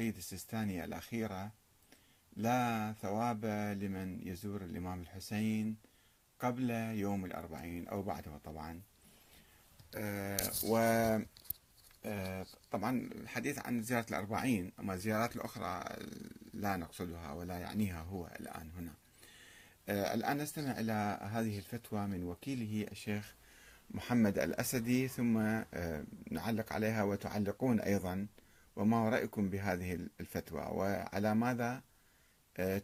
السيد 0.00 0.16
السيستاني 0.16 0.84
الأخيرة 0.84 1.52
لا 2.36 2.94
ثواب 3.02 3.44
لمن 3.80 4.28
يزور 4.28 4.64
الإمام 4.64 5.00
الحسين 5.00 5.76
قبل 6.38 6.70
يوم 6.70 7.24
الأربعين 7.24 7.88
أو 7.88 8.02
بعده 8.02 8.38
طبعا. 8.44 8.80
آه، 9.94 10.50
و 10.64 10.76
آه، 12.04 12.46
طبعا 12.70 13.08
الحديث 13.14 13.58
عن 13.58 13.82
زيارة 13.82 14.06
الأربعين 14.10 14.72
أما 14.80 14.94
الزيارات 14.94 15.36
الأخرى 15.36 15.84
لا 16.54 16.76
نقصدها 16.76 17.32
ولا 17.32 17.58
يعنيها 17.58 18.02
هو 18.02 18.30
الآن 18.40 18.70
هنا. 18.78 18.92
آه، 19.88 20.14
الآن 20.14 20.38
نستمع 20.38 20.80
إلى 20.80 21.18
هذه 21.32 21.58
الفتوى 21.58 22.06
من 22.06 22.24
وكيله 22.24 22.86
الشيخ 22.92 23.34
محمد 23.90 24.38
الأسدي 24.38 25.08
ثم 25.08 25.62
نعلق 26.30 26.72
عليها 26.72 27.02
وتعلقون 27.02 27.80
أيضا 27.80 28.26
وما 28.80 29.08
رأيكم 29.08 29.50
بهذه 29.50 29.92
الفتوى؟ 30.20 30.64
وعلى 30.72 31.34
ماذا 31.34 31.82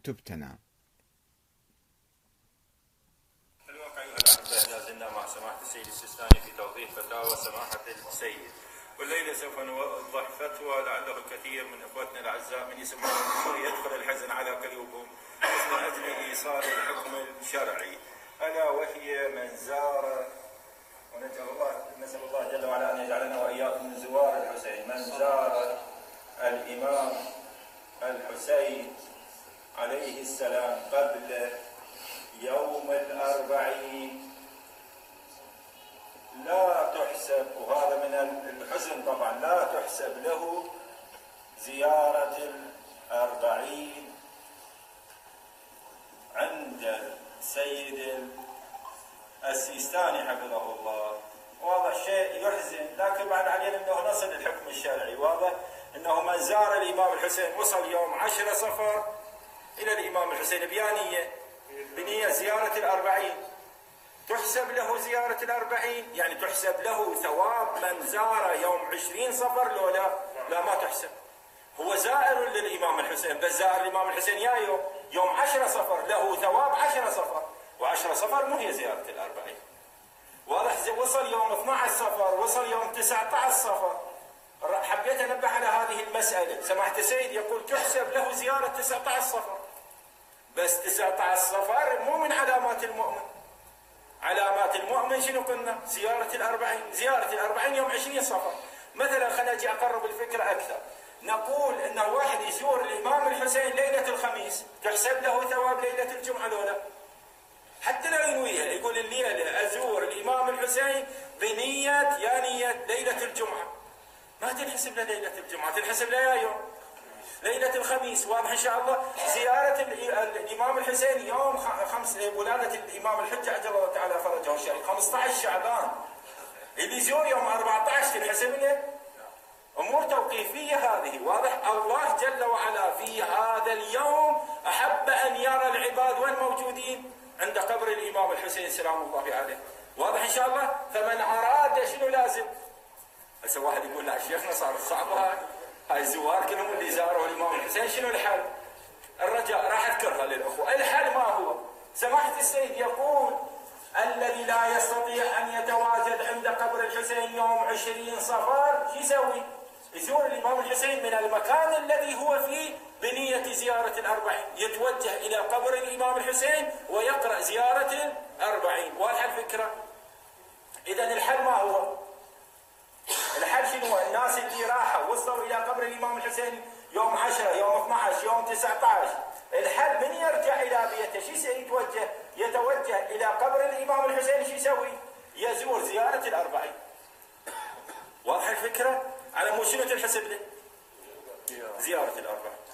تبتنى؟ 0.05 0.59
الواقع 3.69 4.05
الأحباء 4.05 4.71
لا 4.71 4.79
زلنا 4.87 5.11
مع 5.11 5.27
سماحة 5.27 5.62
السيد 5.62 5.87
السيستاني 5.87 6.41
في 6.45 6.51
توضيح 6.57 6.91
فتاوى 6.91 7.37
سماحة 7.37 7.80
السيد. 8.09 8.51
والليلة 8.98 9.33
سوف 9.33 9.59
نوضح 9.59 10.29
فتوى 10.38 10.83
لعله 10.83 11.19
الكثير 11.19 11.65
من 11.65 11.83
إخوتنا 11.83 12.21
الأعزاء 12.21 12.74
من 12.74 12.80
يسمعون 12.80 13.57
يدخل 13.65 13.95
الحزن 13.95 14.30
على 14.30 14.51
قلوبهم. 14.51 15.07
من 15.73 15.79
أجل 15.88 16.05
إيصال 16.29 16.65
الحكم 16.65 17.13
الشرعي. 17.41 17.99
ألا 18.43 18.71
وهي 18.71 19.29
من 19.29 19.57
زار؟ 19.57 20.27
ونسأل 21.15 21.49
الله 21.51 21.73
نسأل 22.01 22.23
الله 22.24 22.43
جل 22.52 22.65
وعلا 22.66 22.95
أن 22.95 22.99
يجعلنا 23.05 23.43
وإياكم 23.43 23.87
من 23.91 23.97
زوار 24.01 24.43
الحسين. 24.43 24.88
من 24.88 25.02
زار؟ 25.19 25.46
الإمام 26.41 27.13
الحسين 28.03 28.97
عليه 29.79 30.23
السلام 30.23 30.80
قبل 30.93 31.51
يوم 32.41 32.91
الأربعين. 32.91 34.33
لا 36.45 36.93
تحسب 36.95 37.47
وهذا 37.60 37.97
من 37.97 38.15
الحزن 38.63 39.02
طبعا 39.02 39.33
لا 39.41 39.65
تحسب 39.65 40.23
له 40.25 40.65
زيارة 41.60 42.37
الأربعين 43.10 44.13
عند 46.35 47.13
السيد 47.41 48.30
السيستاني 49.45 50.29
حفظه 50.29 50.75
الله. 50.75 51.21
واضح 51.63 52.05
شيء 52.05 52.47
يحزن 52.47 52.87
لكن 52.99 53.29
بعد 53.29 53.49
علينا 53.49 53.77
أنه 53.77 54.10
نصل 54.10 54.27
الحكم 54.27 54.69
الشرعي. 54.69 55.16
واضح؟ 55.16 55.53
إنه 55.97 56.21
من 56.21 56.39
زار 56.39 56.83
الإمام 56.83 57.13
الحسين 57.13 57.55
وصل 57.59 57.91
يوم 57.91 58.15
عشرة 58.15 58.52
صفر 58.55 59.05
إلى 59.79 59.93
الإمام 59.93 60.30
الحسين 60.30 60.66
بيانية 60.66 61.33
بنية 61.71 62.29
زيارة 62.29 62.77
الأربعين. 62.77 63.37
تحسب 64.28 64.71
له 64.71 64.99
زيارة 64.99 65.43
الأربعين؟ 65.43 66.15
يعني 66.15 66.34
تحسب 66.34 66.81
له 66.81 67.15
ثواب 67.15 67.69
من 67.83 68.06
زار 68.06 68.56
يوم 68.62 68.87
عشرين 68.93 69.33
صفر 69.33 69.72
لو 69.72 69.88
لا 69.88 70.11
لا 70.49 70.62
ما 70.62 70.75
تحسب. 70.75 71.11
هو 71.81 71.94
زائر 71.94 72.49
للإمام 72.49 73.00
الحسين 73.00 73.41
بس 73.41 73.53
زائر 73.53 73.83
الإمام 73.83 74.09
الحسين 74.09 74.38
يا 74.38 74.55
يوم 74.55 74.81
يوم 75.12 75.28
عشرة 75.28 75.66
صفر 75.66 76.06
له 76.06 76.37
ثواب 76.37 76.72
عشرة 76.72 77.10
صفر. 77.10 77.43
وعشرة 77.81 78.15
صفر 78.15 78.47
مو 78.47 78.56
هي 78.56 78.72
زيارة 78.72 79.05
الأربعين. 79.09 79.56
واضح؟ 80.47 80.72
وصل 80.99 81.33
يوم 81.33 81.53
12 81.53 81.93
صفر 81.93 82.34
وصل 82.34 82.71
يوم 82.71 82.93
19 82.93 83.50
صفر. 83.50 84.00
حبيت 85.06 85.21
انبه 85.21 85.49
على 85.49 85.66
هذه 85.66 86.03
المسألة. 86.03 86.62
سماحة 86.62 86.99
السيد 86.99 87.32
يقول 87.32 87.66
تحسب 87.66 88.12
له 88.12 88.32
زيارة 88.32 88.66
19 88.66 89.21
صفر. 89.22 89.59
بس 90.56 90.81
19 90.81 91.41
صفر 91.41 91.98
مو 92.04 92.16
من 92.16 92.32
علامات 92.32 92.84
المؤمن. 92.84 93.22
علامات 94.22 94.76
المؤمن 94.76 95.22
شنو 95.22 95.41
قلنا؟ 95.41 95.78
زيارة 95.86 96.34
الأربعين. 96.34 96.92
زيارة 96.92 97.32
الأربعين 97.32 97.75
يوم 97.75 97.91
20 97.91 98.22
صفر. 98.22 98.53
مثلا 98.94 99.31
خلينا 99.31 99.53
أجي 99.53 99.70
أقرب 99.70 100.04
الفكرة 100.04 100.50
أكثر. 100.50 100.78
نقول 101.22 101.75
أنه 101.75 102.08
واحد 102.08 102.41
يزور 102.41 102.81
الإمام 102.81 103.28
الحسين 103.28 103.70
ليلة 103.70 104.08
الخميس. 104.08 104.64
تحسب 104.84 105.22
له 105.22 105.50
ثواب 105.50 105.81
ليلة 105.81 106.12
الجمعة 106.12 106.48
لولا 106.48 106.76
حتى 107.82 108.10
لو 108.10 108.19
ينويها. 108.19 108.64
يقول 108.64 108.98
الليلة 108.98 109.66
أزور 109.66 110.04
الإمام 110.04 110.48
الحسين 110.48 111.06
بنية 111.41 112.16
يا 112.19 112.41
نية 112.41 112.84
ليلة 112.88 113.25
الجمعة. 113.25 113.66
ما 114.46 114.52
تنحسب 114.52 114.98
ليلة 114.98 115.38
الجمعة 115.38 115.74
تنحسب 115.74 116.10
له 116.10 116.18
يا 116.18 116.34
يوم. 116.34 116.60
ليلة 117.42 117.74
الخميس 117.74 118.26
واضح 118.26 118.50
إن 118.50 118.56
شاء 118.56 118.80
الله. 118.80 119.04
زيارة 119.34 119.82
الإمام 120.36 120.78
الحسين 120.78 121.26
يوم 121.26 121.56
خمس 121.92 122.16
ولادة 122.36 122.74
الإمام 122.74 123.20
الحجة 123.20 123.54
عجل 123.54 123.66
الله 123.66 123.92
تعالى 123.94 124.14
فرجه 124.18 124.54
الشريف 124.54 124.86
15 124.90 125.42
شعبان. 125.42 125.90
اللي 126.78 126.96
يزور 126.96 127.26
يوم 127.26 127.46
14 127.46 128.20
تنحسب 128.20 128.50
له. 128.60 128.82
أمور 129.78 130.02
توقيفية 130.02 130.76
هذه. 130.76 131.22
واضح 131.22 131.68
الله 131.68 132.16
جل 132.20 132.44
وعلا 132.44 132.90
في 132.90 133.22
هذا 133.22 133.72
اليوم 133.72 134.48
أحب 134.66 135.10
أن 135.10 135.36
يرى 135.36 135.66
العباد 135.66 136.18
وين 136.22 136.34
موجودين 136.34 137.12
عند 137.40 137.58
قبر 137.58 137.88
الإمام 137.88 138.32
الحسين 138.32 138.70
سلام 138.70 139.02
الله 139.02 139.34
عليه. 139.34 139.58
واضح 139.96 140.20
إن 140.22 140.30
شاء 140.30 140.46
الله؟ 140.46 140.70
فمن 140.94 141.20
أراد 141.20 141.84
شنو 141.84 142.08
لازم؟ 142.08 142.44
هسه 143.46 143.60
واحد 143.60 143.84
يقول 143.84 144.06
لا 144.06 144.18
شيخنا 144.18 144.52
صارت 144.52 144.80
صعبة 144.80 145.32
هاي 145.90 146.00
الزوار 146.00 146.46
كلهم 146.46 146.72
اللي 146.72 146.90
زاروا 146.90 147.26
الإمام. 147.26 147.54
الحسين 147.54 147.88
شنو 147.88 148.08
الحل؟ 148.08 148.44
الرجاء 149.20 149.70
راح 149.70 149.90
أذكرها 149.90 150.26
للأخوة. 150.26 150.74
الحل 150.74 151.14
ما 151.14 151.24
هو؟ 151.24 151.54
سماحة 151.94 152.40
السيد 152.40 152.70
يقول 152.70 153.34
الذي 154.04 154.44
لا 154.44 154.76
يستطيع 154.76 155.38
أن 155.38 155.62
يتواجد 155.62 156.22
عند 156.22 156.46
قبر 156.46 156.80
الحسين 156.80 157.34
يوم 157.34 157.58
عشرين 157.58 158.20
صفر 158.20 158.86
شو 158.92 159.00
يسوي؟ 159.00 159.42
يزور 159.94 160.26
الإمام 160.26 160.60
الحسين 160.60 161.02
من 161.02 161.14
المكان 161.14 161.84
الذي 161.84 162.14
هو 162.14 162.38
فيه 162.38 162.74
بنية 163.02 163.52
زيارة 163.52 163.98
الأربعين. 163.98 164.44
يتوجه 164.56 165.16
إلى 165.16 165.36
قبر 165.36 165.74
الإمام 165.74 166.16
الحسين 166.16 166.70
ويقرأ 166.90 167.40
زيارة 167.40 168.12
الأربعين. 168.38 168.96
واضحة 168.96 169.24
الفكرة؟ 169.24 169.70
إذا 170.86 171.12
الحل 171.12 171.42
ما 171.42 171.56
هو؟ 171.56 172.06
الحل 173.38 173.66
شنو 173.66 173.98
الناس 173.98 174.38
اللي 174.38 174.64
راحوا 174.64 175.04
وصلوا 175.06 175.47
إلى 175.47 175.54
قبر 175.54 175.82
الإمام 175.82 176.16
الحسين 176.16 176.62
يوم 176.92 177.16
10 177.16 177.56
يوم 177.56 177.82
12 177.82 178.24
يوم 178.24 178.44
19 178.44 179.08
الحل 179.52 180.08
من 180.08 180.14
يرجع 180.14 180.62
إلى 180.62 180.91
بيته؟ 180.91 181.20
شو 181.20 181.50
يتوجه 181.50 182.08
يتوجه 182.36 183.06
إلى 183.06 183.25
قبر 183.25 183.64
الإمام 183.64 184.04
الحسين 184.04 184.44
شو 184.44 184.52
يسوي؟ 184.52 184.92
يزور 185.36 185.82
زيارة 185.82 186.28
الأربعين. 186.28 186.72
واضحة 188.25 188.50
الفكرة؟ 188.50 189.02
على 189.34 189.50
مو 189.50 189.64
شنو 189.64 189.84
تنحسب 189.84 190.22
له؟ 190.22 190.38
زيارة 191.78 192.19
الأربعين. 192.19 192.66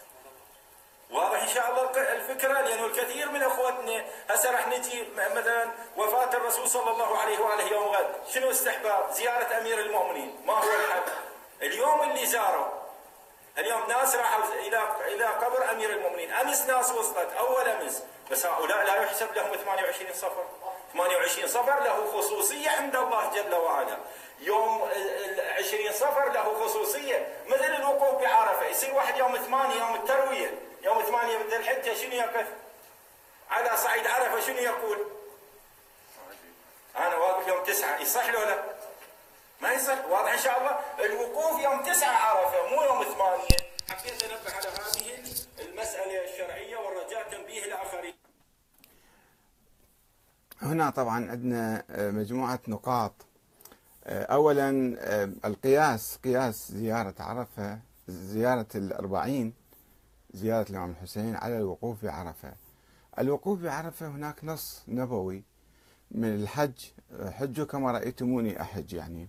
واضح 1.13 1.43
إن 1.43 1.49
شاء 1.49 1.71
الله 1.71 2.13
الفكرة 2.13 2.61
لأنه 2.61 2.87
الكثير 2.87 3.29
من 3.29 3.43
اخوتنا 3.43 4.05
هسه 4.31 4.51
راح 4.51 4.67
نجي 4.67 5.05
مثلا 5.17 5.71
وفاة 5.97 6.37
الرسول 6.37 6.69
صلى 6.69 6.91
الله 6.91 7.19
عليه 7.19 7.39
وآله 7.39 7.73
يوم 7.73 7.85
غد. 7.85 8.15
شنو 8.35 8.51
استحباب؟ 8.51 9.11
زيارة 9.11 9.59
أمير 9.59 9.79
المؤمنين. 9.79 10.43
ما 10.47 10.53
هو 10.53 10.63
الحل 10.63 11.03
اليوم 11.63 12.03
اللي 12.03 12.27
زاروا 12.27 12.67
اليوم 13.59 13.89
ناس 13.89 14.17
راحوا 14.17 14.45
إلى 14.55 14.89
إلى 15.07 15.25
قبر 15.25 15.71
أمير 15.71 15.91
المؤمنين. 15.91 16.33
أمس 16.33 16.67
ناس 16.67 16.91
وصلت 16.91 17.33
أول 17.39 17.69
أمس. 17.69 18.03
بس 18.31 18.47
هؤلاء 18.47 18.85
لا 18.85 19.03
يحسب 19.03 19.35
لهم 19.35 19.57
28 19.57 20.13
صفر. 20.13 20.45
28 20.93 21.49
صفر 21.49 21.83
له 21.85 22.13
خصوصية 22.17 22.71
عند 22.71 22.97
الله 22.97 23.31
جل 23.35 23.55
وعلا. 23.55 23.99
يوم 24.41 24.89
20 25.59 25.93
صفر 25.93 26.33
له 26.33 26.65
خصوصية. 26.65 27.29
مثل 27.47 27.75
الوقوف 27.75 28.23
بعرفة. 28.23 28.67
يصير 28.67 28.95
واحد 28.95 29.17
يوم 29.17 29.37
8 29.37 29.75
يوم 29.75 29.95
التروية. 29.95 30.72
يوم 30.85 31.03
8 31.03 31.39
من 31.39 31.53
الحجة 31.53 31.95
شنو 31.95 32.13
يقف؟ 32.13 32.47
على 33.51 33.77
صعيد 33.77 34.07
عرفة 34.07 34.41
شنو 34.41 34.57
يقول؟ 34.57 34.99
أنا 36.97 37.17
واقف 37.17 37.49
يوم 37.49 37.65
تسعة 37.65 37.99
يصح 38.01 38.29
لو 38.31 38.41
لا؟ 38.41 38.65
ما 39.63 39.73
يصح 39.73 40.07
واضح 40.07 40.33
إن 40.33 40.39
شاء 40.39 40.59
الله 40.61 41.07
الوقوف 41.07 41.61
يوم 41.63 41.83
تسعة 41.83 42.17
عرفة 42.17 42.69
مو 42.77 42.83
يوم 42.83 43.03
ثمانية 43.05 43.73
حبيت 43.91 44.23
انبه 44.25 44.55
على 44.57 44.69
هذه 44.69 45.25
المسألة 45.59 46.25
الشرعية 46.33 46.77
والرجاء 46.77 47.31
تنبيه 47.31 47.65
الآخرين. 47.65 48.15
هنا 50.63 50.91
طبعا 50.91 51.31
عندنا 51.31 51.85
مجموعة 51.91 52.61
نقاط 52.69 53.13
اولا 54.07 54.71
القياس 55.45 56.19
قياس 56.25 56.73
زيارة 56.73 57.15
عرفة 57.21 57.79
زيارة 58.09 58.67
الأربعين 58.75 59.55
زيارة 60.35 60.71
الإمام 60.71 60.91
الحسين 60.91 61.37
على 61.37 61.59
الوقوف 61.59 62.05
بعرفة 62.05 62.53
الوقوف 63.19 63.61
بعرفة 63.63 64.09
هناك 64.09 64.45
نص 64.45 64.83
نبوي 64.89 65.43
من 66.11 66.35
الحج. 66.35 66.73
حجوا 67.25 67.67
كما 67.67 67.93
رأيتموني 67.93 68.61
أحج 68.63 68.93
يعني 68.93 69.29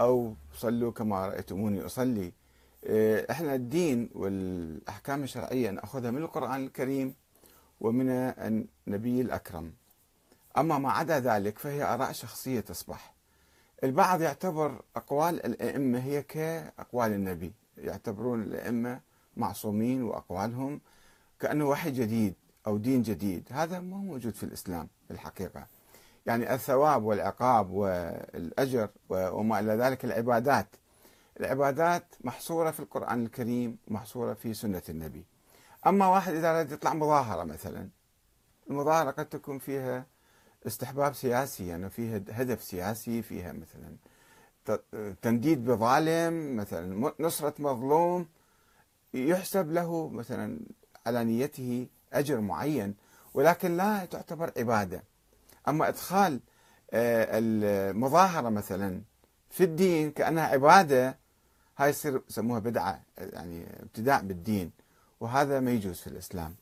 أو 0.00 0.34
صلوا 0.54 0.92
كما 0.92 1.26
رأيتموني 1.26 1.86
أصلي. 1.86 2.32
آه، 2.86 3.26
إحنا 3.30 3.54
الدين 3.54 4.10
والأحكام 4.14 5.22
الشرعية 5.22 5.70
نأخذها 5.70 6.10
من 6.10 6.22
القرآن 6.22 6.64
الكريم 6.64 7.14
ومن 7.80 8.08
النبي 8.08 9.20
الأكرم. 9.20 9.72
أما 10.58 10.78
ما 10.78 10.92
عدا 10.92 11.20
ذلك 11.20 11.58
فهي 11.58 11.82
آراء 11.82 12.12
شخصية 12.12 12.60
تصبح. 12.60 13.14
البعض 13.84 14.20
يعتبر 14.20 14.82
أقوال 14.96 15.46
الأئمة 15.46 15.98
هي 15.98 16.22
كأقوال 16.22 17.12
النبي 17.12 17.52
يعتبرون 17.78 18.42
الأئمة 18.42 19.00
معصومين 19.36 20.02
وأقوالهم 20.02 20.80
كأنه 21.40 21.68
وحي 21.68 21.90
جديد 21.90 22.34
أو 22.66 22.76
دين 22.76 23.02
جديد. 23.02 23.48
هذا 23.50 23.80
ما 23.80 23.96
موجود 23.96 24.34
في 24.34 24.42
الإسلام 24.42 24.88
في 25.08 25.14
الحقيقة 25.14 25.66
يعني 26.26 26.54
الثواب 26.54 27.04
والعقاب 27.04 27.70
والأجر 27.70 28.88
وما 29.10 29.60
إلى 29.60 29.72
ذلك 29.72 30.04
العبادات. 30.04 30.66
العبادات 31.40 32.04
محصورة 32.24 32.70
في 32.70 32.80
القرآن 32.80 33.24
الكريم 33.24 33.78
محصورة 33.88 34.34
في 34.34 34.54
سنة 34.54 34.82
النبي. 34.88 35.24
أما 35.86 36.06
واحد 36.06 36.34
إذا 36.34 36.50
أراد 36.50 36.72
يطلع 36.72 36.94
مظاهرة 36.94 37.44
مثلا 37.44 37.88
المظاهرة 38.70 39.10
قد 39.10 39.28
تكون 39.28 39.58
فيها 39.58 40.06
استحباب 40.66 41.14
سياسي 41.14 41.66
يعني 41.66 41.90
فيها 41.90 42.20
هدف 42.30 42.62
سياسي 42.62 43.22
فيها 43.22 43.52
مثلا 43.52 43.96
تنديد 45.22 45.64
بظالم 45.64 46.56
مثلا 46.56 47.12
نصرة 47.20 47.54
مظلوم. 47.58 48.26
يحسب 49.14 49.72
له 49.72 50.08
مثلا 50.08 50.60
على 51.06 51.24
نيته 51.24 51.86
أجر 52.12 52.40
معين 52.40 52.94
ولكن 53.34 53.76
لا 53.76 54.04
تعتبر 54.04 54.52
عبادة. 54.56 55.02
أما 55.68 55.88
إدخال 55.88 56.40
آه، 56.92 57.28
المظاهرة 57.32 58.48
مثلا 58.48 59.02
في 59.50 59.64
الدين 59.64 60.10
كأنها 60.10 60.46
عبادة 60.46 61.18
هاي 61.78 61.90
يصير 61.90 62.22
يسموها 62.30 62.58
بدعة 62.58 63.02
يعني 63.18 63.82
ابتداع 63.82 64.20
بالدين 64.20 64.70
وهذا 65.20 65.60
ما 65.60 65.70
يجوز 65.70 66.00
في 66.00 66.06
الإسلام. 66.06 66.54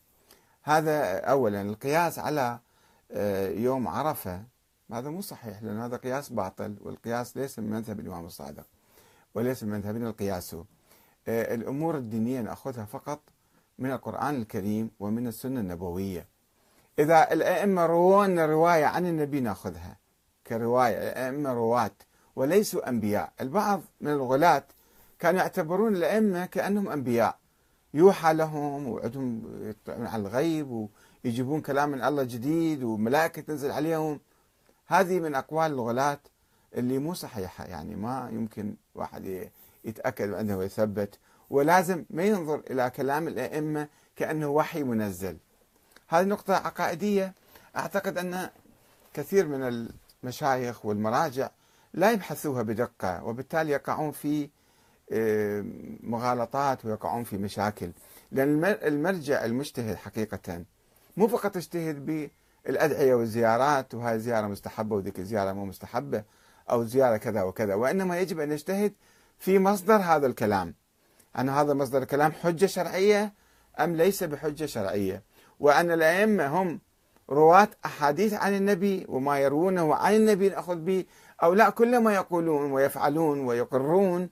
هذا 0.63 1.19
أولا 1.19 1.61
القياس 1.61 2.19
على 2.19 2.59
آه، 3.11 3.49
يوم 3.49 3.87
عرفة. 3.87 4.43
هذا 4.91 5.09
مو 5.09 5.21
صحيح 5.21 5.63
لأن 5.63 5.79
هذا 5.79 5.97
قياس 5.97 6.29
باطل 6.29 6.75
والقياس 6.81 7.37
ليس 7.37 7.59
من 7.59 7.69
مذهب 7.69 7.99
الإمام 7.99 8.25
الصادق 8.25 8.65
وليس 9.35 9.63
من 9.63 9.69
مذهبنا 9.69 10.09
القياس 10.09 10.55
الأمور 11.27 11.97
الدينية 11.97 12.41
نأخذها 12.41 12.85
فقط 12.85 13.19
من 13.79 13.91
القرآن 13.91 14.35
الكريم 14.35 14.91
ومن 14.99 15.27
السنة 15.27 15.59
النبوية. 15.59 16.27
إذا 16.99 17.33
الأئمة 17.33 17.85
روانا 17.85 18.45
رواية 18.45 18.85
عن 18.85 19.05
النبي 19.05 19.39
نأخذها 19.39 19.97
كرواية 20.47 20.97
الأئمة 20.97 21.53
رواة 21.53 21.91
وليسوا 22.35 22.89
أنبياء. 22.89 23.33
البعض 23.41 23.81
من 24.01 24.11
الغلاة 24.11 24.63
كانوا 25.19 25.39
يعتبرون 25.39 25.95
الأئمة 25.95 26.45
كأنهم 26.45 26.89
أنبياء. 26.89 27.37
يوحى 27.93 28.33
لهم 28.33 28.87
وعندهم 28.87 29.43
يطلعون 29.61 30.07
على 30.07 30.21
الغيب 30.21 30.87
ويجيبون 31.25 31.61
كلام 31.61 31.89
من 31.89 32.03
الله 32.03 32.23
جديد 32.23 32.83
وملائكة 32.83 33.41
تنزل 33.41 33.71
عليهم. 33.71 34.19
هذه 34.87 35.19
من 35.19 35.35
أقوال 35.35 35.71
الغلاة 35.71 36.19
اللي 36.75 36.99
مو 36.99 37.13
صحيحة 37.13 37.65
يعني 37.65 37.95
ما 37.95 38.29
يمكن 38.31 38.75
واحد 38.95 39.49
يتأكد 39.85 40.33
عنده 40.33 40.57
ويثبت 40.57 41.19
ولازم 41.49 42.05
ما 42.09 42.23
ينظر 42.23 42.61
إلى 42.71 42.89
كلام 42.89 43.27
الأئمة 43.27 43.87
كأنه 44.15 44.47
وحي 44.47 44.83
منزل. 44.83 45.37
هذه 46.07 46.25
نقطة 46.25 46.53
عقائدية. 46.53 47.33
أعتقد 47.75 48.17
أن 48.17 48.49
كثير 49.13 49.47
من 49.47 49.89
المشايخ 50.23 50.85
والمراجع 50.85 51.49
لا 51.93 52.11
يبحثوها 52.11 52.61
بدقة 52.61 53.23
وبالتالي 53.23 53.71
يقعون 53.71 54.11
في 54.11 54.49
آه، 55.11 55.65
مغالطات 56.03 56.85
ويقعون 56.85 57.23
في 57.23 57.37
مشاكل. 57.37 57.91
لأن 58.31 58.65
المرجع 58.65 59.45
المجتهد 59.45 59.95
حقيقة 59.95 60.65
مو 61.17 61.27
فقط 61.27 61.55
يجتهد 61.55 62.29
بالأدعية 62.65 63.15
والزيارات 63.15 63.93
وهذه 63.93 64.17
زيارة 64.17 64.47
مستحبة 64.47 64.95
وذيك 64.95 65.19
الزيارة 65.19 65.53
مو 65.53 65.65
مستحبة 65.65 66.23
أو 66.69 66.83
زيارة 66.83 67.17
كذا 67.17 67.43
وكذا 67.43 67.75
وإنما 67.75 68.19
يجب 68.19 68.39
أن 68.39 68.51
يجتهد 68.51 68.93
في 69.43 69.59
مصدر 69.59 69.95
هذا 69.95 70.27
الكلام. 70.27 70.75
أن 71.39 71.49
هذا 71.49 71.73
مصدر 71.73 72.01
الكلام 72.01 72.31
حجة 72.31 72.65
شرعية 72.65 73.33
أم 73.79 73.95
ليس 73.95 74.23
بحجة 74.23 74.65
شرعية؟ 74.65 75.23
وأن 75.59 75.91
الأئمة 75.91 76.47
هم 76.47 76.79
رواة 77.29 77.67
أحاديث 77.85 78.33
عن 78.33 78.55
النبي 78.55 79.05
وما 79.09 79.39
يروونه 79.39 79.95
عن 79.95 80.15
النبي 80.15 80.49
نأخذ 80.49 80.75
به. 80.75 81.05
أو 81.43 81.53
لا 81.53 81.69
كل 81.69 81.97
ما 81.97 82.13
يقولون 82.13 82.71
ويفعلون 82.71 83.39
ويقرون 83.39 84.29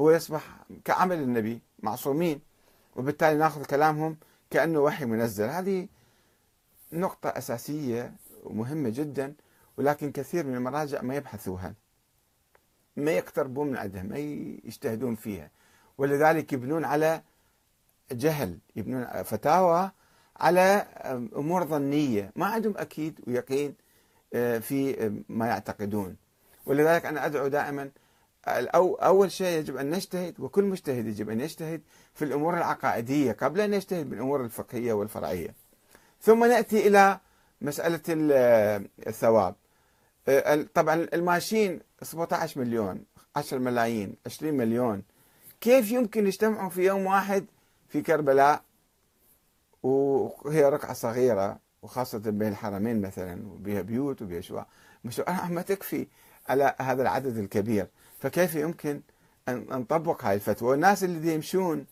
هو 0.00 0.10
يصبح 0.10 0.42
كعمل 0.84 1.16
النبي 1.16 1.62
معصومين. 1.82 2.40
وبالتالي 2.96 3.38
نأخذ 3.38 3.64
كلامهم 3.64 4.16
كأنه 4.50 4.80
وحي 4.80 5.04
منزل. 5.04 5.48
هذه 5.48 5.88
نقطة 6.92 7.28
أساسية 7.28 8.12
ومهمة 8.44 8.88
جدا 8.88 9.34
ولكن 9.76 10.12
كثير 10.12 10.46
من 10.46 10.54
المراجع 10.54 11.02
ما 11.02 11.16
يبحثوها. 11.16 11.74
ما 12.96 13.10
يقتربون 13.10 13.68
من 13.68 13.76
عندها 13.76 14.02
ما 14.02 14.18
يجتهدون 14.18 15.14
فيها. 15.14 15.50
ولذلك 15.98 16.52
يبنون 16.52 16.84
على 16.84 17.22
جهل 18.12 18.58
يبنون 18.76 19.22
فتاوى 19.22 19.90
على 20.36 20.86
أمور 21.36 21.64
ظنية. 21.64 22.32
ما 22.36 22.46
عندهم 22.46 22.74
أكيد 22.76 23.20
ويقين 23.26 23.74
آه، 24.34 24.58
في 24.58 25.10
ما 25.28 25.46
يعتقدون. 25.46 26.16
ولذلك 26.66 27.06
أنا 27.06 27.26
أدعو 27.26 27.48
دائما 27.48 27.90
أو 28.46 28.94
أول 28.94 29.32
شيء 29.32 29.58
يجب 29.58 29.76
أن 29.76 29.90
نجتهد 29.90 30.40
وكل 30.40 30.64
مجتهد 30.64 31.06
يجب 31.06 31.30
أن 31.30 31.40
يجتهد 31.40 31.80
في 32.14 32.24
الأمور 32.24 32.56
العقائدية 32.56 33.32
قبل 33.32 33.60
أن 33.60 33.74
يجتهد 33.74 34.10
بالأمور 34.10 34.44
الفقهية 34.44 34.92
والفرعية. 34.92 35.54
ثم 36.20 36.44
نأتي 36.44 36.86
إلى 36.86 37.18
مسألة 37.60 38.00
الثواب. 39.06 39.54
طبعا 40.74 41.06
الماشين 41.14 41.80
17 42.02 42.60
مليون 42.60 43.04
10 43.36 43.58
ملايين 43.58 44.14
20 44.26 44.54
مليون. 44.54 45.02
كيف 45.60 45.90
يمكن 45.90 46.26
يجتمعوا 46.26 46.70
في 46.70 46.86
يوم 46.86 47.06
واحد 47.06 47.46
في 47.88 48.02
كربلاء؟ 48.02 48.62
وهي 49.82 50.68
رقعة 50.68 50.92
صغيرة 50.92 51.58
وخاصة 51.82 52.18
بين 52.18 52.48
الحرمين 52.48 53.00
مثلا 53.00 53.46
وبها 53.46 53.82
بيوت 53.82 54.22
وبها 54.22 54.40
شواء 54.40 54.66
ما 55.50 55.62
تكفي 55.62 56.06
على 56.48 56.74
هذا 56.80 57.02
العدد 57.02 57.36
الكبير. 57.38 57.86
فكيف 58.20 58.54
يمكن 58.54 59.00
أن 59.48 59.66
نطبق 59.70 60.24
هاي 60.24 60.34
الفتوى؟ 60.34 60.70
والناس 60.70 61.04
اللي 61.04 61.34
يمشون 61.34 61.86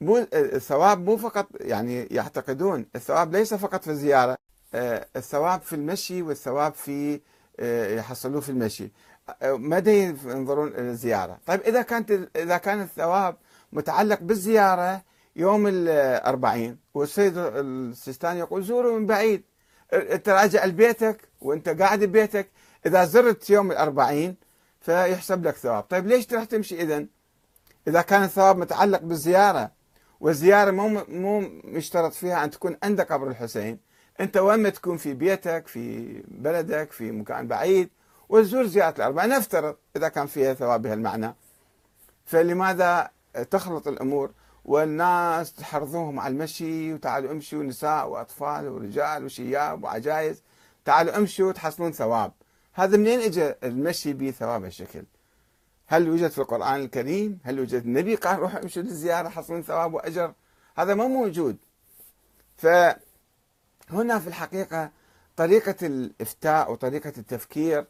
مو 0.00 0.26
الثواب 0.32 1.04
مو 1.04 1.16
فقط 1.16 1.46
يعني 1.60 2.02
يعتقدون 2.02 2.86
الثواب 2.96 3.32
ليس 3.36 3.54
فقط 3.54 3.84
في 3.84 3.90
الزيارة. 3.90 4.32
آه، 4.32 4.36
الثواب 4.74 5.60
في 5.60 5.72
المشي 5.72 6.22
والثواب 6.22 6.74
في 6.74 7.20
آه، 7.60 7.94
يحصلوه 7.94 8.40
في 8.40 8.48
المشي. 8.48 8.92
آه، 9.42 9.52
مدى 9.52 10.02
ينظرون 10.24 10.68
إلى 10.68 10.90
الزيارة. 10.90 11.38
طيب 11.46 11.60
إذا 11.60 11.82
كانت 11.82 12.28
إذا 12.36 12.56
كان 12.56 12.82
الثواب 12.82 13.36
متعلق 13.72 14.20
بالزيارة 14.20 15.02
يوم 15.36 15.66
الأربعين 15.66 16.78
والسيد 16.94 17.32
السيستاني 17.36 18.38
يقول 18.38 18.62
زوروا 18.62 18.98
من 18.98 19.06
بعيد. 19.06 19.42
تراجع 20.24 20.64
لبيتك 20.64 21.28
وأنت 21.40 21.68
قاعد 21.68 22.04
ببيتك. 22.04 22.48
إذا 22.86 23.04
زرت 23.04 23.50
يوم 23.50 23.72
الأربعين 23.72 24.36
فيحسب 24.80 25.46
لك 25.46 25.56
ثواب. 25.56 25.82
طيب 25.82 26.06
ليش 26.06 26.26
تروح 26.26 26.44
تمشي 26.44 26.82
إذا 26.82 27.06
إذا 27.88 28.02
كان 28.02 28.22
الثواب 28.22 28.58
متعلق 28.58 29.00
بالزيارة 29.00 29.70
والزيارة 30.20 30.70
مو 30.70 31.04
مو 31.08 31.40
مشترط 31.64 32.12
فيها 32.12 32.44
أن 32.44 32.50
تكون 32.50 32.76
عند 32.82 33.00
قبر 33.00 33.28
الحسين 33.28 33.78
أنت 34.20 34.36
وين 34.36 34.58
ما 34.60 34.68
تكون 34.68 34.96
في 34.96 35.14
بيتك 35.14 35.66
في 35.66 36.14
بلدك 36.28 36.92
في 36.92 37.10
مكان 37.12 37.48
بعيد 37.48 37.90
وتزور 38.28 38.66
زيارة 38.66 38.96
الأربعة 38.96 39.26
نفترض 39.26 39.76
إذا 39.96 40.08
كان 40.08 40.26
فيها 40.26 40.54
ثواب 40.54 40.82
بهالمعنى 40.82 41.34
فلماذا 42.24 43.10
تخلط 43.50 43.88
الأمور 43.88 44.30
والناس 44.64 45.52
تحرضوهم 45.52 46.20
على 46.20 46.32
المشي 46.32 46.92
وتعالوا 46.92 47.32
امشوا 47.32 47.62
نساء 47.62 48.08
وأطفال 48.08 48.68
ورجال 48.68 49.24
وشياب 49.24 49.84
وعجائز 49.84 50.42
تعالوا 50.84 51.16
امشوا 51.16 51.52
تحصلون 51.52 51.92
ثواب 51.92 52.32
هذا 52.72 52.96
منين 52.96 53.20
اجى 53.20 53.54
المشي 53.64 54.12
به 54.12 54.30
ثواب 54.30 54.64
هالشكل؟ 54.64 55.04
هل 55.86 56.10
وجد 56.10 56.30
في 56.30 56.38
القرآن 56.38 56.80
الكريم؟ 56.80 57.38
هل 57.44 57.60
وجد 57.60 57.82
النبي 57.82 58.14
قال 58.14 58.38
روحوا 58.38 58.62
امشوا 58.62 58.82
للزيارة 58.82 59.28
حصلون 59.28 59.62
ثواب 59.62 59.94
وأجر؟ 59.94 60.32
هذا 60.76 60.94
ما 60.94 61.06
موجود. 61.06 61.56
فهنا 63.86 64.18
في 64.18 64.26
الحقيقة 64.26 64.90
طريقة 65.36 65.86
الإفتاء 65.86 66.72
وطريقة 66.72 67.12
التفكير 67.18 67.86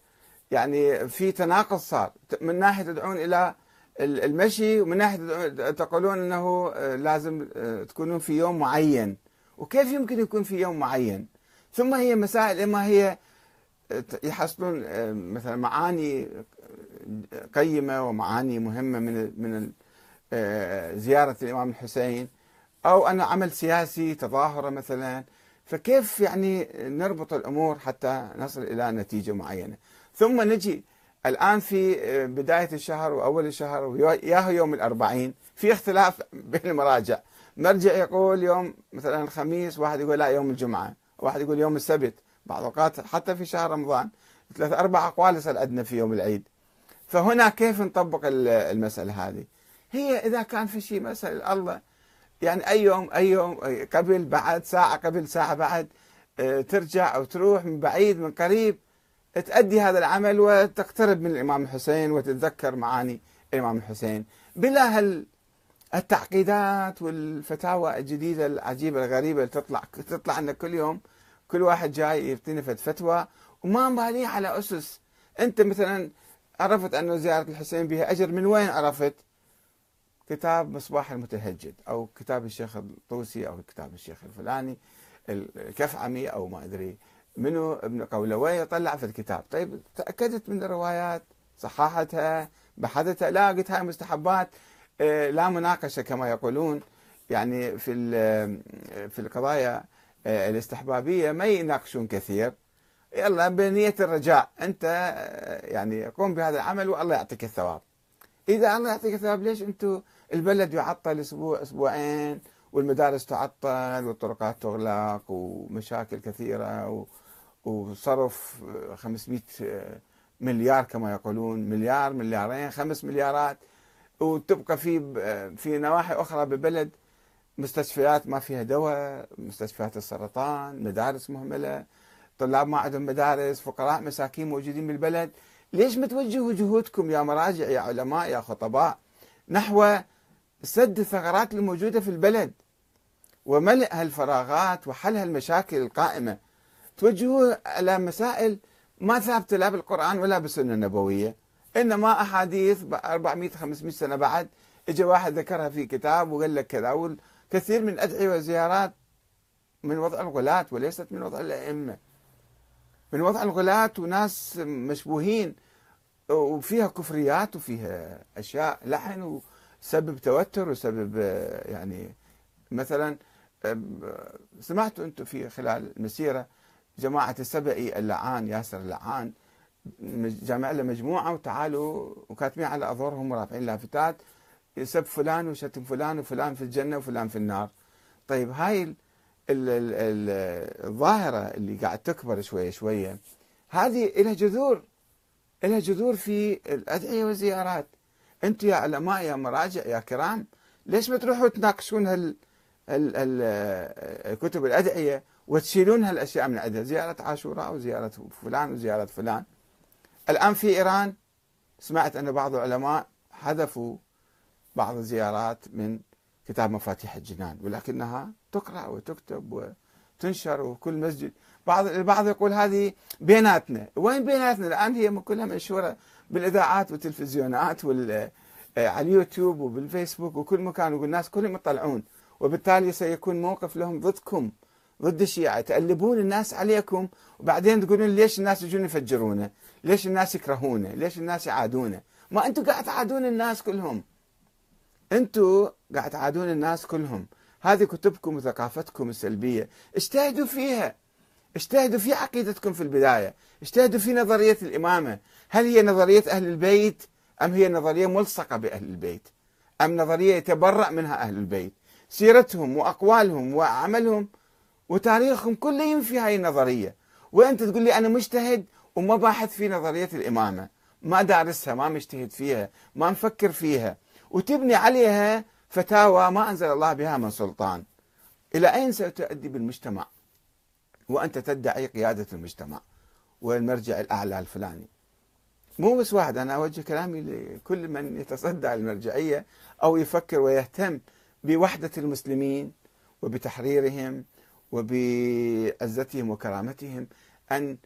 يعني 0.51 1.09
في 1.09 1.33
تناقض 1.33 1.77
صار. 1.77 2.13
من 2.41 2.59
ناحية 2.59 2.83
تدعون 2.83 3.17
إلى 3.17 3.55
المشي 4.01 4.81
ومن 4.81 4.97
ناحية 4.97 5.49
تقولون 5.71 6.19
أنه 6.19 6.75
لازم 6.97 7.49
تكونون 7.89 8.19
في 8.19 8.33
يوم 8.33 8.59
معين. 8.59 9.17
وكيف 9.59 9.93
يمكن 9.93 10.21
يكون 10.21 10.43
في 10.43 10.61
يوم 10.61 10.79
معين؟ 10.79 11.27
ثم 11.73 11.95
هي 11.95 12.15
مسائل 12.15 12.61
إما 12.61 12.87
هي 12.87 13.19
يحصلون 14.23 14.83
آه، 14.85 15.13
مثلا 15.13 15.57
معاني 15.57 16.29
قيمة 17.55 18.09
ومعاني 18.09 18.59
مهمة 18.59 18.99
من 18.99 19.33
من 19.43 19.73
آه، 20.33 20.95
زيارة 20.95 21.37
الإمام 21.43 21.69
الحسين 21.69 22.29
أو 22.87 23.07
أنه 23.07 23.25
عمل 23.25 23.51
سياسي 23.53 24.15
تظاهرة 24.15 24.71
مثلا. 24.71 25.25
فكيف 25.67 26.21
يعني 26.21 26.69
نربط 26.75 27.33
الأمور 27.33 27.79
حتى 27.79 28.29
نصل 28.39 28.63
إلى 28.63 28.93
نتيجة 28.93 29.33
معينة؟ 29.33 29.77
ثم 30.15 30.41
نجي 30.41 30.85
الآن 31.27 31.61
في 31.61 32.01
آه، 32.01 32.27
بداية 32.27 32.69
الشهر 32.73 33.13
وأول 33.13 33.47
الشهر 33.47 33.85
وياه 33.85 34.51
يوم 34.51 34.75
الأربعين 34.75 35.35
في 35.55 35.73
اختلاف 35.73 36.19
بين 36.33 36.61
المراجع. 36.65 37.19
مرجع 37.57 37.93
يقول 37.93 38.43
يوم 38.43 38.75
مثلا 38.93 39.23
الخميس 39.23 39.79
واحد 39.79 40.01
يقول 40.01 40.19
لا 40.19 40.27
يوم 40.27 40.51
الجمعة. 40.51 40.95
واحد 41.19 41.41
يقول 41.41 41.59
يوم 41.59 41.77
السبت. 41.77 42.15
بعض 42.47 42.59
الأوقات 42.59 43.01
حتى 43.01 43.37
في 43.37 43.45
شهر 43.45 43.71
رمضان 43.71 44.11
ثلاث 44.55 44.73
أربع 44.73 45.07
أقوال 45.07 45.37
يصير 45.37 45.59
عندنا 45.59 45.83
في 45.83 45.99
يوم 45.99 46.13
العيد. 46.13 46.49
فهنا 47.09 47.49
كيف 47.49 47.81
نطبق 47.81 48.21
المسألة 48.25 49.29
هذه؟ 49.29 49.45
هي 49.91 50.19
إذا 50.19 50.43
كان 50.43 50.67
في 50.67 50.81
شيء 50.81 51.01
مسألة 51.01 51.53
الله 51.53 51.81
يعني 52.43 52.69
أي 52.71 52.83
يوم 52.83 53.11
أي 53.15 53.31
يوم 53.31 53.61
قبل 53.93 54.25
بعد 54.25 54.65
ساعة 54.65 54.97
قبل 54.97 55.29
ساعة 55.29 55.55
بعد 55.55 55.89
آه، 56.41 56.61
ترجع 56.61 57.15
أو 57.17 57.25
تروح 57.25 57.65
من 57.65 57.81
بعيد 57.81 58.21
من 58.21 58.31
قريب 58.33 58.79
تأدي 59.35 59.81
هذا 59.81 59.99
العمل 59.99 60.41
وتقترب 60.41 61.21
من 61.21 61.31
الإمام 61.31 61.63
الحسين 61.63 62.11
وتتذكر 62.13 62.77
معاني 62.77 63.21
الإمام 63.55 63.77
الحسين. 63.77 64.25
بلا 64.57 64.99
هال 64.99 65.27
التعقيدات 65.95 67.03
والفتاوى 67.03 67.99
الجديدة 67.99 68.47
العجيبة 68.47 69.05
الغريبة 69.05 69.41
اللي 69.41 69.51
تطلع 69.51 69.83
تطلع 70.09 70.35
عندنا 70.35 70.53
كل 70.53 70.75
يوم 70.75 71.01
كل 71.49 71.63
واحد 71.63 71.93
جاي 71.93 72.29
يعطينا 72.29 72.63
فتوى 72.63 73.27
وما 73.65 73.89
مباليه 73.89 74.27
على 74.27 74.59
أسس. 74.59 75.01
أنت 75.41 75.61
مثلا 75.61 76.11
عرفت 76.61 76.95
أن 76.95 77.19
زيارة 77.19 77.51
الحسين 77.51 77.87
بها 77.89 78.11
أجر 78.11 78.27
من 78.27 78.47
وين 78.47 78.69
عرفت؟ 78.69 79.15
كتاب 80.29 80.71
مصباح 80.71 81.13
المتهجد 81.13 81.75
أو 81.89 82.07
كتاب 82.07 82.45
الشيخ 82.45 82.77
الطوسي 82.77 83.49
أو 83.49 83.63
كتاب 83.63 83.95
الشيخ 83.95 84.25
الفلاني 84.25 84.79
الكفعمي 85.29 86.29
أو 86.29 86.49
ما 86.49 86.65
أدري 86.65 86.99
منو 87.37 87.73
ابن 87.73 88.05
قولوي 88.05 88.65
طلع 88.65 88.97
في 88.97 89.07
الكتاب. 89.07 89.45
طيب 89.51 89.81
تأكدت 89.97 90.49
من 90.49 90.63
الروايات 90.63 91.23
صححتها 91.59 92.51
بحثتها؟ 92.77 93.31
لا 93.31 93.49
قلت 93.49 93.71
هاي 93.71 93.83
مستحبات. 93.83 94.51
آه، 95.01 95.31
لا 95.31 95.49
مناقشة 95.49 96.03
كما 96.03 96.31
يقولون. 96.31 96.81
يعني 97.31 97.79
في 97.79 97.95
في 99.09 99.19
القضايا 99.19 99.85
آه، 100.27 100.51
الاستحبابية 100.51 101.33
ما 101.33 101.47
يناقشون 101.47 102.07
كثير. 102.07 102.53
يلا 103.17 103.49
بنية 103.49 103.95
الرجاء. 104.01 104.51
آه، 104.85 105.67
يعني 105.67 106.07
قوم 106.07 106.35
بهذا 106.35 106.57
العمل 106.57 106.89
والله 106.89 107.15
يعطيك 107.15 107.45
الثواب. 107.45 107.81
إذا 108.49 108.77
الله 108.77 108.91
يعطيك 108.91 109.15
الثواب 109.15 109.43
ليش 109.43 109.63
أنتم 109.63 110.03
البلد 110.35 110.75
يعطل 110.75 111.21
أسبوع 111.21 111.63
أسبوعين 111.63 112.41
والمدارس 112.73 113.27
تعطل 113.27 114.05
والطرقات 114.05 114.63
تغلق 114.63 115.23
ومشاكل 115.29 116.17
كثيرة 116.19 117.07
وصرف 117.65 118.63
500 118.95 119.41
مليار 120.41 120.85
كما 120.85 121.13
يقولون 121.13 121.61
مليار 121.61 122.13
مليارين 122.13 122.71
خمس 122.71 123.05
مليارات 123.05 123.59
وتبقى 124.21 124.77
في 124.77 125.01
في 125.57 125.79
نواحي 125.79 126.15
أخرى 126.15 126.47
ببلد 126.47 126.91
مستشفيات 127.59 128.27
ما 128.27 128.39
فيها 128.39 128.63
دواء 128.63 129.29
مستشفيات 129.39 129.97
السرطان 129.97 130.83
مدارس 130.83 131.31
مهملة 131.31 131.85
طلاب 132.39 132.69
ما 132.69 132.79
عندهم 132.79 133.07
مدارس 133.07 133.61
فقراء 133.61 134.03
مساكين 134.03 134.49
موجودين 134.49 134.87
بالبلد. 134.87 135.31
ليش 135.77 135.99
ما 135.99 136.07
توجهوا 136.07 136.53
جهودكم 136.53 137.11
يا 137.11 137.23
مراجع 137.23 137.69
يا 137.69 137.81
علماء 137.81 138.29
يا 138.29 138.41
خطباء؟ 138.41 138.99
نحو 139.49 139.97
سد 140.63 140.99
الثغرات 140.99 141.55
الموجودة 141.55 142.01
في 142.01 142.09
البلد 142.09 142.53
وملء 143.47 143.89
هالفراغات 143.93 144.89
وحل 144.89 145.17
هالمشاكل 145.17 145.77
القائمة. 145.77 146.39
توجهوا 146.97 147.55
على 147.67 147.99
مسائل 147.99 148.59
ما 149.01 149.19
ثابتة 149.19 149.57
لا 149.57 149.69
بالقرآن 149.69 150.19
ولا 150.19 150.39
بالسنة 150.39 150.75
النبوية 150.75 151.37
إنما 151.77 152.21
أحاديث 152.21 152.85
400 152.93 153.51
500 153.51 153.93
سنة 153.93 154.17
بعد 154.17 154.49
اجى 154.89 155.05
واحد 155.05 155.39
ذكرها 155.39 155.69
في 155.69 155.87
كتاب 155.87 156.33
وقال 156.33 156.55
لك 156.55 156.67
كذا 156.67 156.93
والكثير 156.93 157.83
من 157.83 157.99
ادعيه 157.99 158.29
وزيارات 158.29 158.95
من 159.83 159.99
وضع 159.99 160.21
الغلاة 160.21 160.67
وليست 160.71 161.07
من 161.11 161.23
وضع 161.23 161.41
الأئمة. 161.41 161.97
من 163.13 163.21
وضع 163.21 163.43
الغلاة 163.43 163.93
وناس 163.99 164.57
مشبوهين 164.57 165.66
وفيها 166.31 166.87
كفريات 166.87 167.57
وفيها 167.57 168.25
أشياء 168.37 168.79
لحن 168.85 169.41
وسبب 169.83 170.19
توتر 170.19 170.69
وسبب 170.69 171.17
يعني 171.65 172.15
مثلا 172.71 173.17
سمعتوا 174.61 175.05
أنتم 175.05 175.25
في 175.25 175.49
خلال 175.49 175.93
المسيره 175.97 176.47
جماعة 176.99 177.37
السبئي 177.39 177.99
اللعان 177.99 178.49
ياسر 178.49 178.79
اللعان 178.79 179.33
جامع 180.43 180.71
له 180.71 180.83
مجموعة 180.83 181.33
وتعالوا 181.33 182.15
وكاتبين 182.29 182.67
على 182.67 182.91
أظهرهم 182.91 183.31
ورافعين 183.31 183.67
لافتات 183.67 184.17
يسب 184.77 185.05
فلان 185.05 185.49
وشتم 185.49 185.85
فلان 185.85 186.19
وفلان 186.19 186.55
في 186.55 186.63
الجنة 186.63 186.97
وفلان 186.97 187.29
في 187.29 187.37
النار. 187.37 187.69
طيب 188.29 188.51
هاي 188.51 188.83
ال 188.83 188.97
ال 189.51 189.95
ال 189.95 190.29
الظاهرة 190.87 191.39
اللي 191.39 191.77
قاعد 191.77 191.99
تكبر 191.99 192.41
شوية 192.41 192.71
شوية 192.71 193.19
هذه 193.69 194.23
لها 194.23 194.33
جذور 194.33 194.83
لها 195.67 195.79
جذور 195.81 196.17
في 196.17 196.61
الأدعية 196.75 197.25
والزيارات. 197.25 197.87
أنتم 198.45 198.69
يا 198.69 198.75
علماء 198.75 199.23
يا 199.23 199.37
مراجع 199.37 199.87
يا 199.87 200.01
كرام 200.01 200.47
ليش 200.87 201.11
ما 201.11 201.17
تروحوا 201.17 201.49
تناقشون 201.49 202.07
هال 202.07 202.37
كتب 204.43 204.65
الأدعية 204.67 205.25
وتشيلون 205.47 206.05
هالأشياء 206.05 206.49
من 206.49 206.59
عندها 206.59 206.83
زيارة 206.83 207.23
عاشوراء 207.23 207.75
وزيارة 207.75 208.13
فلان 208.43 208.73
وزيارة 208.73 209.05
فلان 209.05 209.45
الآن 210.31 210.55
في 210.55 210.67
إيران 210.69 211.15
سمعت 211.79 212.17
أن 212.17 212.33
بعض 212.33 212.55
العلماء 212.55 213.07
حذفوا 213.31 213.97
بعض 214.77 214.97
الزيارات 214.97 215.65
من 215.73 216.01
كتاب 216.49 216.71
مفاتيح 216.71 217.17
الجنان 217.17 217.59
ولكنها 217.63 218.33
تقرأ 218.53 218.87
وتكتب 218.87 219.75
وتنشر 220.19 220.61
وكل 220.61 220.95
مسجد. 220.95 221.33
بعض 221.67 221.87
البعض 221.87 222.29
يقول 222.29 222.53
هذه 222.53 222.93
بيناتنا. 223.21 223.89
وين 223.97 224.25
بيناتنا؟ 224.25 224.67
الآن 224.67 224.95
هي 224.95 225.11
كلها 225.21 225.47
منشورة 225.47 225.97
بالإذاعات 226.31 226.93
والتلفزيونات 226.93 227.85
وال 227.85 228.31
على 228.77 229.09
اليوتيوب 229.09 229.61
وبالفيسبوك 229.61 230.37
وكل 230.37 230.61
مكان 230.61 230.93
والناس 230.93 231.31
كلهم 231.31 231.55
يطلعون. 231.55 232.03
وبالتالي 232.41 232.93
سيكون 232.93 233.43
موقف 233.43 233.77
لهم 233.77 234.01
ضدكم 234.01 234.51
ضد 235.03 235.21
الشيعة. 235.21 235.61
تألبون 235.61 236.19
الناس 236.19 236.55
عليكم 236.55 237.09
وبعدين 237.39 237.87
تقولون 237.87 238.09
ليش 238.09 238.39
الناس 238.39 238.63
يجون 238.63 238.85
يفجرونه؟ 238.85 239.51
ليش 239.85 240.07
الناس 240.07 240.35
يكرهونه؟ 240.35 240.95
ليش 240.95 241.19
الناس 241.19 241.47
يعادونه؟ 241.47 242.01
ما 242.31 242.47
أنتم 242.47 242.65
قاعد 242.65 242.85
تعادون 242.85 243.25
الناس 243.25 243.63
كلهم. 243.63 244.03
أنتم 245.13 245.69
قاعد 245.95 246.11
تعادون 246.11 246.51
الناس 246.51 246.87
كلهم. 246.87 247.27
هذه 247.67 247.85
كتبكم 247.85 248.37
وثقافتكم 248.37 249.09
السلبية. 249.09 249.69
اجتهدوا 249.97 250.47
فيها. 250.47 250.95
اجتهدوا 251.57 251.99
في 251.99 252.13
عقيدتكم 252.13 252.73
في 252.73 252.83
البداية. 252.83 253.35
اجتهدوا 253.63 254.01
في 254.01 254.13
نظرية 254.13 254.59
الإمامة. 254.63 255.19
هل 255.49 255.65
هي 255.65 255.83
نظرية 255.83 256.25
أهل 256.31 256.47
البيت 256.47 257.03
أم 257.43 257.53
هي 257.53 257.69
نظرية 257.69 258.07
ملصقة 258.07 258.57
بأهل 258.57 258.85
البيت؟ 258.85 259.29
أم 259.81 259.97
نظرية 259.97 260.35
يتبرأ 260.35 260.91
منها 260.91 261.23
أهل 261.23 261.37
البيت؟ 261.37 261.73
سيرتهم 262.09 262.77
وأقوالهم 262.77 263.55
وعملهم 263.55 264.29
وتاريخهم 264.89 265.55
كله 265.55 265.85
ينفي 265.85 266.19
هاي 266.19 266.37
النظرية. 266.37 266.95
وأنت 267.33 267.63
تقول 267.63 267.83
لي 267.83 267.99
أنا 267.99 268.09
مجتهد 268.09 268.65
وما 268.97 269.17
باحث 269.17 269.57
في 269.57 269.69
نظرية 269.69 270.09
الإمامة. 270.13 270.69
ما 271.03 271.23
دارسها 271.23 271.75
ما 271.75 271.89
مجتهد 271.89 272.33
فيها 272.33 272.71
ما 272.95 273.11
مفكر 273.11 273.53
فيها. 273.53 273.97
وتبني 274.31 274.75
عليها 274.75 275.45
فتاوى 275.77 276.31
ما 276.31 276.51
أنزل 276.51 276.73
الله 276.73 276.93
بها 276.93 277.17
من 277.17 277.31
سلطان. 277.31 277.85
إلى 278.55 278.75
أين 278.75 278.93
ستؤدي 278.93 279.49
بالمجتمع؟ 279.49 280.07
وأنت 281.09 281.39
تدعي 281.39 281.87
قيادة 281.87 282.27
المجتمع 282.33 282.81
والمرجع 283.43 284.01
الأعلى 284.01 284.39
الفلاني. 284.39 284.89
مو 285.79 285.97
بس 285.97 286.13
واحد 286.13 286.39
أنا 286.39 286.55
أوجه 286.55 286.81
كلامي 286.81 287.21
لكل 287.21 287.89
من 287.89 288.21
يتصدى 288.21 288.75
المرجعية 288.75 289.47
أو 289.83 289.97
يفكر 289.97 290.41
ويهتم 290.41 291.01
بوحدة 291.45 291.91
المسلمين 291.99 292.73
وبتحريرهم 293.23 294.25
وبعزتهم 294.73 296.31
وكرامتهم 296.31 297.07
أن 297.53 297.77